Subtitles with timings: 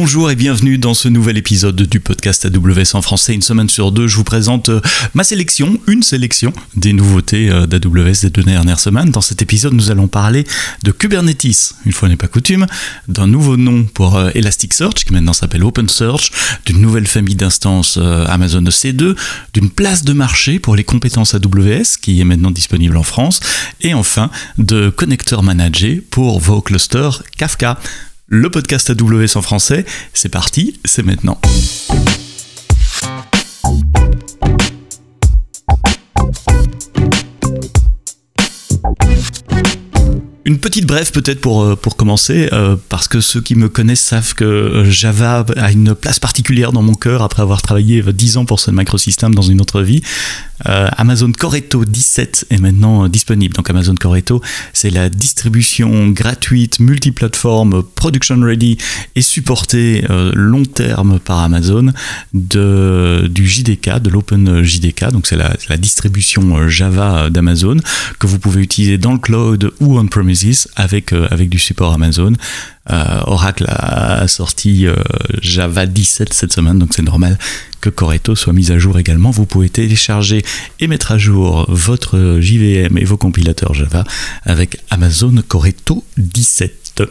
[0.00, 3.34] Bonjour et bienvenue dans ce nouvel épisode du podcast AWS en français.
[3.34, 4.80] Une semaine sur deux, je vous présente euh,
[5.14, 9.10] ma sélection, une sélection des nouveautés euh, d'AWS des deux dernières semaines.
[9.10, 10.46] Dans cet épisode, nous allons parler
[10.84, 12.66] de Kubernetes, une fois n'est pas coutume,
[13.08, 16.30] d'un nouveau nom pour euh, Elasticsearch, qui maintenant s'appelle OpenSearch,
[16.64, 19.16] d'une nouvelle famille d'instances Amazon EC2,
[19.52, 23.40] d'une place de marché pour les compétences AWS, qui est maintenant disponible en France,
[23.80, 27.80] et enfin de connecteurs managés pour vos clusters Kafka
[28.28, 29.84] le podcast AWS en français.
[30.12, 31.40] C'est parti, c'est maintenant.
[40.48, 44.00] Une petite brève peut-être pour, euh, pour commencer, euh, parce que ceux qui me connaissent
[44.00, 48.38] savent que euh, Java a une place particulière dans mon cœur après avoir travaillé 10
[48.38, 50.00] ans pour ce microsystème dans une autre vie.
[50.64, 53.54] Amazon Coreto 17 est maintenant disponible.
[53.54, 58.76] Donc Amazon Coreto, c'est la distribution gratuite, multiplateforme, production ready
[59.14, 60.04] et supportée
[60.34, 61.92] long terme par Amazon
[62.34, 65.12] de, du JDK, de l'Open JDK.
[65.12, 67.76] Donc c'est la, la distribution Java d'Amazon
[68.18, 70.37] que vous pouvez utiliser dans le cloud ou on-premise
[70.76, 72.32] avec, euh, avec du support Amazon.
[72.90, 74.94] Euh, Oracle a sorti euh,
[75.42, 77.38] Java 17 cette semaine, donc c'est normal
[77.80, 79.30] que Coreto soit mis à jour également.
[79.30, 80.44] Vous pouvez télécharger
[80.80, 84.04] et mettre à jour votre JVM et vos compilateurs Java
[84.44, 87.02] avec Amazon Coreto 17.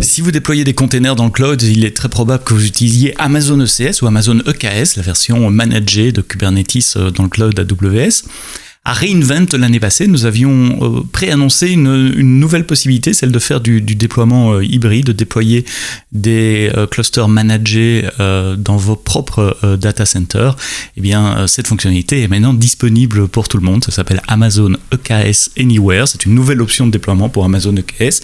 [0.00, 3.14] Si vous déployez des containers dans le cloud, il est très probable que vous utilisiez
[3.18, 8.24] Amazon ECS ou Amazon EKS, la version managée de Kubernetes dans le cloud AWS.
[8.86, 13.80] À Reinvent l'année passée, nous avions euh, préannoncé une, nouvelle possibilité, celle de faire du,
[13.80, 15.64] du déploiement euh, hybride, de déployer
[16.12, 20.56] des euh, clusters managés dans vos propres data centers.
[20.96, 23.82] Eh bien, cette fonctionnalité est maintenant disponible pour tout le monde.
[23.84, 26.06] Ça s'appelle Amazon EKS Anywhere.
[26.06, 28.20] C'est une nouvelle option de déploiement pour Amazon EKS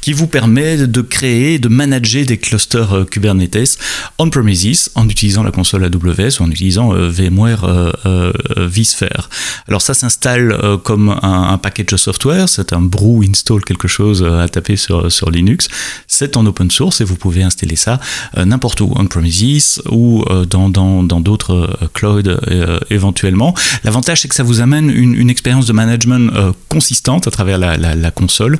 [0.00, 3.78] qui vous permet de créer, de manager des clusters Kubernetes
[4.18, 7.92] on-premises en utilisant la console AWS ou en utilisant VMware
[8.56, 9.28] vSphere.
[9.68, 13.86] Alors ça, s'installe euh, comme un, un, package de software, c'est un brew install quelque
[13.86, 15.68] chose euh, à taper sur, sur Linux,
[16.08, 18.00] c'est en open source et vous pouvez installer ça
[18.36, 22.36] euh, n'importe où, on-premises ou dans d'autres dans, clouds
[22.90, 23.54] éventuellement.
[23.84, 26.30] L'avantage c'est que ça vous amène une, expérience de management
[26.68, 28.58] consistante à travers la console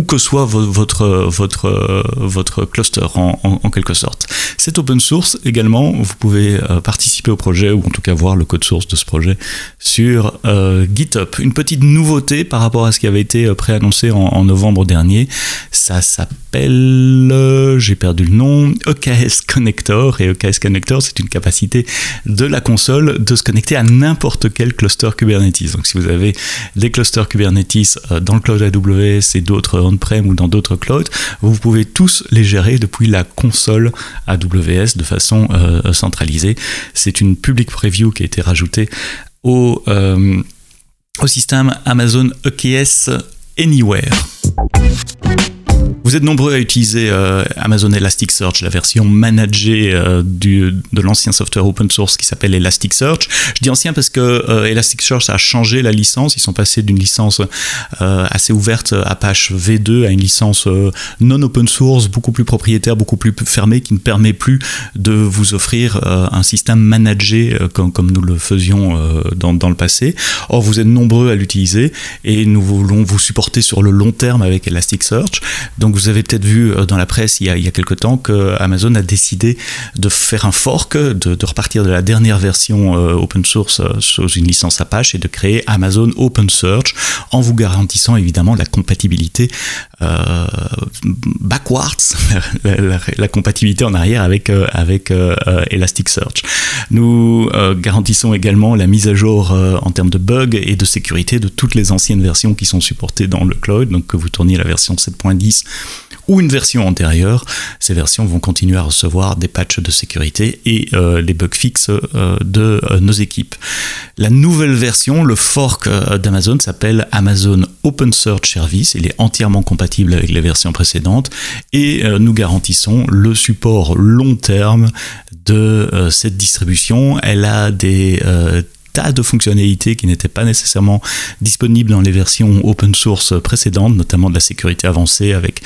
[0.00, 4.26] que soit votre, votre, votre cluster en, en, quelque sorte.
[4.56, 8.34] C'est open source également, vous pouvez euh, participer au projet ou en tout cas voir
[8.36, 9.36] le code source de ce projet
[9.78, 11.28] sur euh, GitHub.
[11.38, 14.86] Une petite nouveauté par rapport à ce qui avait été euh, préannoncé en, en novembre
[14.86, 15.28] dernier,
[15.70, 21.86] ça s'appelle, j'ai perdu le nom, EKS Connector et EKS Connector c'est une capacité
[22.24, 25.72] de la console de se connecter à n'importe quel cluster Kubernetes.
[25.72, 26.34] Donc si vous avez
[26.76, 31.04] des clusters Kubernetes dans le cloud AWS et d'autres on-prem ou dans d'autres clouds,
[31.40, 33.92] vous pouvez tous les gérer depuis la console
[34.26, 36.56] AWS de façon euh, centralisée.
[36.94, 38.88] C'est une public preview qui a été rajoutée
[39.42, 40.42] au, euh,
[41.20, 43.10] au système Amazon EKS
[43.58, 44.12] Anywhere.
[46.04, 51.30] Vous êtes nombreux à utiliser euh, Amazon Elasticsearch, la version managée euh, du, de l'ancien
[51.30, 53.28] software open source qui s'appelle Elasticsearch.
[53.54, 56.34] Je dis ancien parce que euh, Elasticsearch a changé la licence.
[56.34, 57.40] Ils sont passés d'une licence
[58.00, 60.66] assez ouverte Apache V2 à une licence
[61.20, 64.58] non open source, beaucoup plus propriétaire, beaucoup plus fermée, qui ne permet plus
[64.96, 68.98] de vous offrir un système managé comme, comme, nous le faisions
[69.36, 70.16] dans, dans, le passé.
[70.48, 71.92] Or, vous êtes nombreux à l'utiliser
[72.24, 75.40] et nous voulons vous supporter sur le long terme avec Elasticsearch.
[75.78, 78.16] Donc, vous avez peut-être vu euh, dans la presse il y a, il quelque temps
[78.16, 79.56] que Amazon a décidé
[79.96, 84.28] de faire un fork, de, repartir de la dernière version euh, open source euh, sous
[84.28, 86.94] une licence Apache et de créer Amazon Open Search
[87.30, 89.48] en vous garantissant évidemment la compatibilité
[91.40, 91.96] backwards,
[92.64, 95.12] la, compatibilité en arrière avec, avec
[95.70, 96.42] Elasticsearch.
[96.92, 97.48] Nous
[97.80, 101.74] garantissons également la mise à jour en termes de bugs et de sécurité de toutes
[101.74, 104.94] les anciennes versions qui sont supportées dans le cloud, donc que vous tourniez la version
[104.94, 105.64] 7.10
[106.28, 107.44] ou une version antérieure,
[107.80, 111.90] ces versions vont continuer à recevoir des patchs de sécurité et euh, les bugs fixes
[111.90, 113.54] euh, de euh, nos équipes.
[114.18, 118.94] La nouvelle version, le fork d'Amazon s'appelle Amazon Open Search Service.
[118.94, 121.30] Il est entièrement compatible avec les versions précédentes
[121.72, 124.88] et nous garantissons le support long terme
[125.44, 126.81] de cette distribution.
[127.22, 128.20] Elle a des
[128.92, 131.00] tas de fonctionnalités qui n'étaient pas nécessairement
[131.40, 135.62] disponibles dans les versions open source précédentes, notamment de la sécurité avancée avec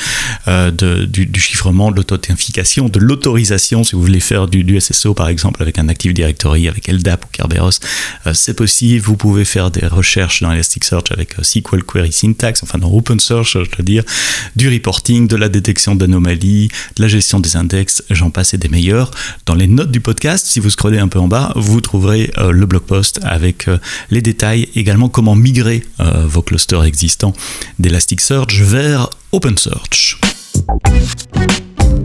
[0.48, 5.62] euh, du, chiffrement, de l'authentification, de l'autorisation si vous voulez faire du, SSO par exemple
[5.62, 7.70] avec un Active Directory, avec LDAP ou Kerberos,
[8.26, 9.04] euh, c'est possible.
[9.04, 13.52] Vous pouvez faire des recherches dans Elasticsearch avec euh, SQL Query Syntax, enfin dans OpenSearch,
[13.52, 14.04] je veux dire,
[14.54, 18.68] du reporting, de la détection d'anomalies, de la gestion des index, j'en passe et des
[18.68, 19.10] meilleurs.
[19.46, 22.66] Dans les notes du podcast, si vous scrollez un peu en bas, vous trouverez le
[22.66, 23.68] blog post avec
[24.10, 27.32] les détails, également comment migrer vos clusters existants
[27.78, 30.18] d'Elasticsearch vers OpenSearch.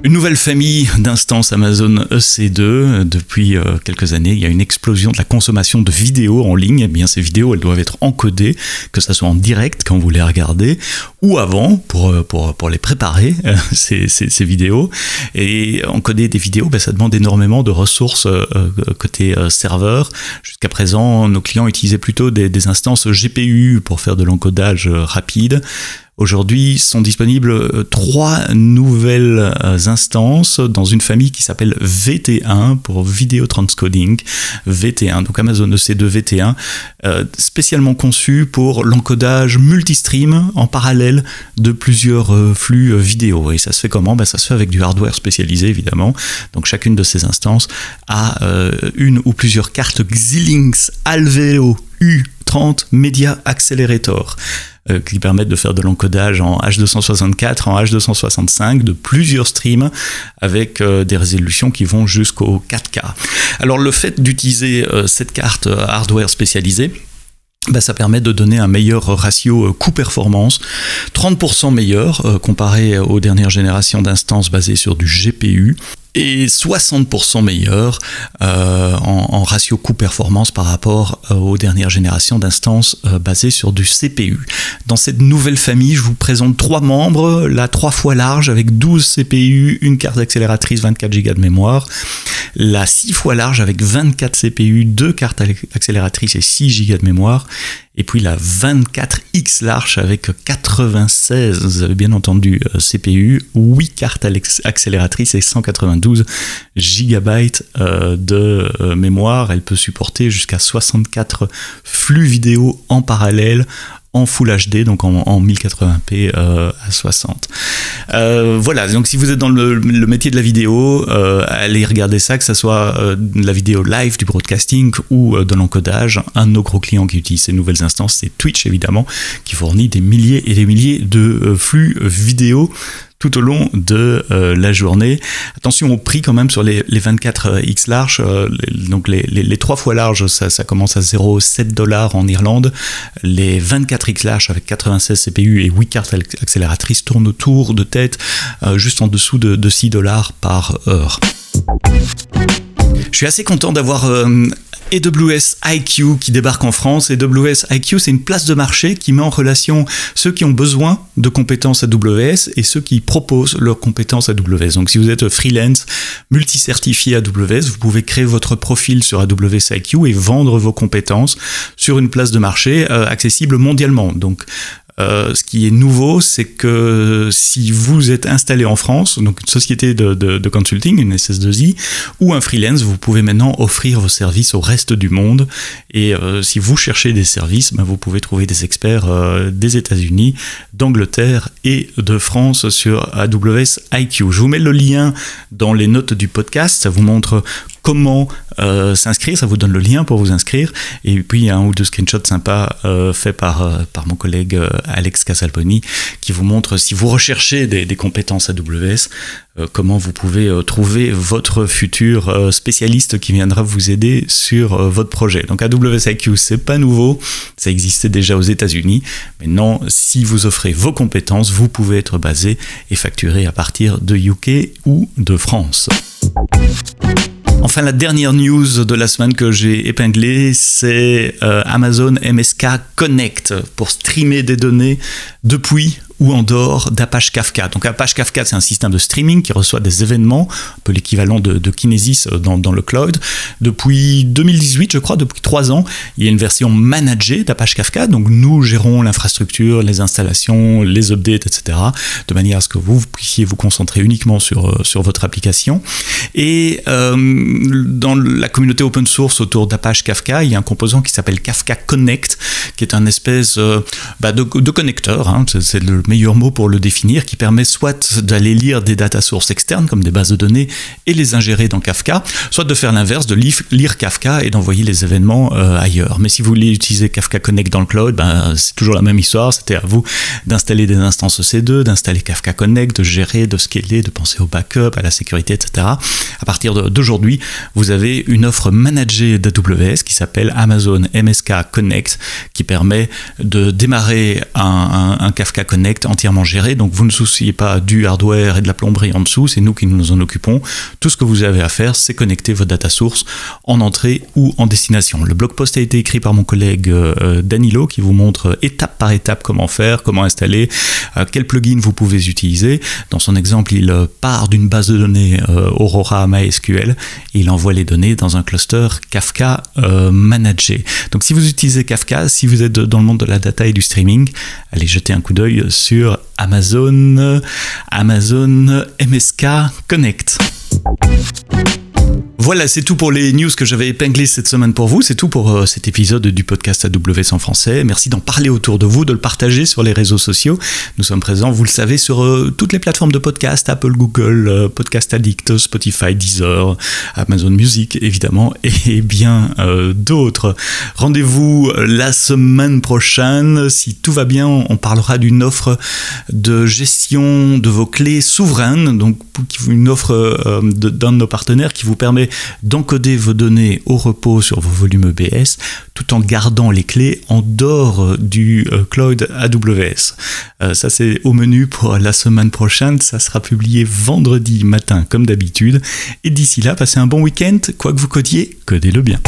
[0.03, 3.03] Une nouvelle famille d'instances Amazon EC2.
[3.03, 6.55] Depuis euh, quelques années, il y a une explosion de la consommation de vidéos en
[6.55, 6.79] ligne.
[6.79, 8.57] Eh bien, ces vidéos, elles doivent être encodées,
[8.93, 10.79] que ce soit en direct quand vous les regardez,
[11.21, 14.89] ou avant pour, euh, pour, pour les préparer, euh, ces, ces, vidéos.
[15.35, 18.27] Et encoder des vidéos, ben, ça demande énormément de ressources
[18.97, 20.09] côté serveur.
[20.41, 25.61] Jusqu'à présent, nos clients utilisaient plutôt des instances GPU pour faire de l'encodage rapide.
[26.17, 33.03] Aujourd'hui sont disponibles euh, trois nouvelles euh, instances dans une famille qui s'appelle VT1 pour
[33.03, 34.19] Video Transcoding.
[34.67, 36.55] VT1, donc Amazon EC2 VT1,
[37.05, 41.23] euh, spécialement conçu pour l'encodage multistream en parallèle
[41.57, 43.53] de plusieurs flux vidéo.
[43.53, 44.17] Et ça se fait comment?
[44.17, 46.13] Ben, Ça se fait avec du hardware spécialisé évidemment.
[46.51, 47.69] Donc chacune de ces instances
[48.07, 48.37] a
[48.95, 51.77] une ou plusieurs cartes Xilinx Alveo
[52.51, 54.35] U30 Media Accelerator.
[54.89, 59.91] Euh, qui permettent de faire de l'encodage en H264, en H265, de plusieurs streams
[60.41, 63.13] avec euh, des résolutions qui vont jusqu'au 4K.
[63.59, 66.91] Alors le fait d'utiliser euh, cette carte hardware spécialisée,
[67.69, 70.59] bah, ça permet de donner un meilleur ratio coût-performance,
[71.13, 75.77] 30% meilleur comparé aux dernières générations d'instances basées sur du GPU
[76.13, 77.99] et 60% meilleur
[78.41, 83.83] euh, en, ratio coût-performance par rapport euh, aux dernières générations d'instances euh, basées sur du
[83.83, 84.39] CPU.
[84.87, 89.15] Dans cette nouvelle famille, je vous présente trois membres, la trois fois large avec 12
[89.15, 91.87] CPU, une carte accélératrice, 24 Go de mémoire,
[92.55, 95.41] la 6 fois large avec 24 CPU, deux cartes
[95.73, 97.47] accélératrices et 6 Go de mémoire,
[97.95, 104.25] et puis la 24X large avec 96, vous avez bien entendu, CPU, 8 cartes
[104.63, 105.41] accélératrices et
[106.01, 106.25] 192
[106.75, 109.51] GB euh, de euh, mémoire.
[109.51, 111.47] Elle peut supporter jusqu'à 64
[111.83, 113.65] flux vidéo en parallèle
[114.13, 117.47] en Full HD, donc en, 1080p euh, à 60.
[118.13, 121.05] Euh, voilà, donc si vous êtes dans le, métier de la vidéo,
[121.47, 122.93] allez regarder ça, que ce soit
[123.35, 126.21] la vidéo live du broadcasting ou de l'encodage.
[126.35, 129.05] Un de nos gros clients qui utilise ces nouvelles instances, c'est Twitch évidemment,
[129.45, 132.69] qui fournit des milliers et des milliers de flux vidéo
[133.21, 135.19] tout au long de euh, la journée.
[135.55, 139.57] Attention au prix quand même sur les, 24 euh, X large, euh, donc les, les,
[139.57, 142.73] 3 fois large, ça, commence à 0,7 dollars en Irlande.
[143.21, 148.17] Les 24 X large avec 96 CPU et 8 cartes accélératrices tournent autour de tête
[148.75, 151.19] juste en dessous de, de 6 dollars par heure.
[153.11, 154.05] Je suis assez content d'avoir
[154.91, 157.11] AWS IQ qui débarque en France.
[157.11, 159.85] AWS IQ, c'est une place de marché qui met en relation
[160.15, 164.73] ceux qui ont besoin de compétences AWS et ceux qui proposent leurs compétences AWS.
[164.75, 165.85] Donc si vous êtes freelance,
[166.29, 171.37] multi-certifié AWS, vous pouvez créer votre profil sur AWS IQ et vendre vos compétences
[171.77, 174.11] sur une place de marché euh, accessible mondialement.
[174.13, 174.43] Donc
[174.99, 179.47] euh, ce qui est nouveau, c'est que si vous êtes installé en France, donc une
[179.47, 181.75] société de, consulting, une SS2I,
[182.19, 185.47] ou un freelance, vous pouvez maintenant offrir vos services au reste du monde.
[185.93, 189.77] Et euh, si vous cherchez des services, ben, vous pouvez trouver des experts euh, des
[189.77, 190.35] États-Unis,
[190.73, 194.25] d'Angleterre et de France sur AWS IQ.
[194.31, 195.13] Je vous mets le lien
[195.51, 196.81] dans les notes du podcast.
[196.83, 197.43] Ça vous montre
[197.81, 198.27] comment
[198.59, 200.71] euh, s'inscrire, ça vous donne le lien pour vous inscrire.
[201.03, 204.07] Et puis il y a un ou deux screenshots sympas euh, faits par, euh, par
[204.07, 205.81] mon collègue Alex Casalponi
[206.19, 209.09] qui vous montre si vous recherchez des, des compétences AWS,
[209.73, 215.43] comment vous pouvez trouver votre futur spécialiste qui viendra vous aider sur votre projet.
[215.43, 217.19] Donc AWS IQ, c'est pas nouveau,
[217.57, 219.03] ça existait déjà aux États-Unis.
[219.41, 222.57] Maintenant, si vous offrez vos compétences, vous pouvez être basé
[222.89, 225.89] et facturé à partir de UK ou de France.
[227.63, 232.65] Enfin, la dernière news de la semaine que j'ai épinglée, c'est euh, Amazon MSK
[232.95, 234.97] Connect pour streamer des données
[235.43, 237.67] depuis ou en dehors d'Apache Kafka.
[237.67, 241.39] Donc Apache Kafka, c'est un système de streaming qui reçoit des événements, un peu l'équivalent
[241.39, 243.17] de, Kinesis euh, dans, le cloud.
[243.59, 245.83] Depuis 2018, je crois, depuis trois ans,
[246.17, 248.05] il y a une version managée d'Apache Kafka.
[248.05, 251.75] Donc nous gérons l'infrastructure, les installations, les updates, etc.
[252.27, 255.81] De manière à ce que vous puissiez vous concentrer uniquement sur, euh, sur votre application.
[256.35, 257.15] Et euh,
[257.87, 261.41] dans la communauté open source autour d'Apache Kafka, il y a un composant qui s'appelle
[261.41, 262.37] Kafka Connect,
[262.75, 263.57] qui est un espèce
[264.19, 265.27] bah, de, de, connecteur.
[265.27, 265.45] Hein.
[265.59, 269.49] c'est le meilleur mot pour le définir, qui permet soit d'aller lire des data sources
[269.49, 270.67] externes, comme des bases de données,
[271.05, 275.05] et les ingérer dans Kafka, soit de faire l'inverse, de lire Kafka et d'envoyer les
[275.05, 276.19] événements euh, ailleurs.
[276.19, 279.19] Mais si vous voulez utiliser Kafka Connect dans le cloud, ben, c'est toujours la même
[279.19, 279.53] histoire.
[279.53, 280.03] C'était à vous
[280.45, 284.97] d'installer des instances EC2, d'installer Kafka Connect, de gérer, de scaler, de penser au backup,
[284.97, 285.87] à la sécurité, etc.
[286.41, 287.39] À partir d'aujourd'hui,
[287.75, 292.19] vous avez une offre managée d'AWS qui s'appelle Amazon MSK Connect,
[292.53, 297.79] qui permet de démarrer un, un Kafka Connect entièrement géré, donc vous ne souciez pas
[297.79, 300.61] du hardware et de la plomberie en dessous, c'est nous qui nous en occupons.
[300.99, 303.25] Tout ce que vous avez à faire, c'est connecter votre data source
[303.63, 305.23] en entrée ou en destination.
[305.23, 308.97] Le blog post a été écrit par mon collègue euh, Danilo qui vous montre étape
[308.97, 310.69] par étape comment faire, comment installer,
[311.17, 312.81] euh, quel plugin vous pouvez utiliser.
[313.09, 315.39] Dans son exemple, il euh, part d'une base de données
[315.75, 316.95] Aurora MySQL
[317.33, 319.63] et il envoie les données dans un cluster Kafka
[320.11, 320.83] managé.
[321.11, 323.73] Donc si vous utilisez Kafka, si vous êtes dans le monde de la data et
[323.73, 324.29] du streaming,
[324.71, 327.41] allez jeter un coup d'œil sur Amazon,
[327.89, 329.45] Amazon MSK
[329.87, 330.37] Connect.
[332.43, 335.03] Voilà, c'est tout pour les news que j'avais épinglées cette semaine pour vous.
[335.03, 337.83] C'est tout pour euh, cet épisode du podcast AWS en français.
[337.83, 340.57] Merci d'en parler autour de vous, de le partager sur les réseaux sociaux.
[340.97, 344.47] Nous sommes présents, vous le savez, sur euh, toutes les plateformes de podcast, Apple, Google,
[344.47, 346.77] euh, Podcast Addict, Spotify, Deezer,
[347.13, 348.55] Amazon Music, évidemment,
[348.87, 349.51] et bien
[349.93, 350.55] d'autres.
[350.95, 353.69] Rendez-vous la semaine prochaine.
[353.69, 355.77] Si tout va bien, on parlera d'une offre
[356.31, 359.19] de gestion de vos clés souveraines, donc
[359.67, 362.30] une offre d'un de nos partenaires qui vous permet
[362.63, 365.57] d'encoder vos données au repos sur vos volumes EBS
[365.93, 370.15] tout en gardant les clés en dehors du euh, cloud AWS.
[370.61, 375.25] Euh, ça c'est au menu pour la semaine prochaine, ça sera publié vendredi matin comme
[375.25, 375.81] d'habitude.
[376.23, 379.19] Et d'ici là, passez un bon week-end, quoi que vous codiez, codez-le bien.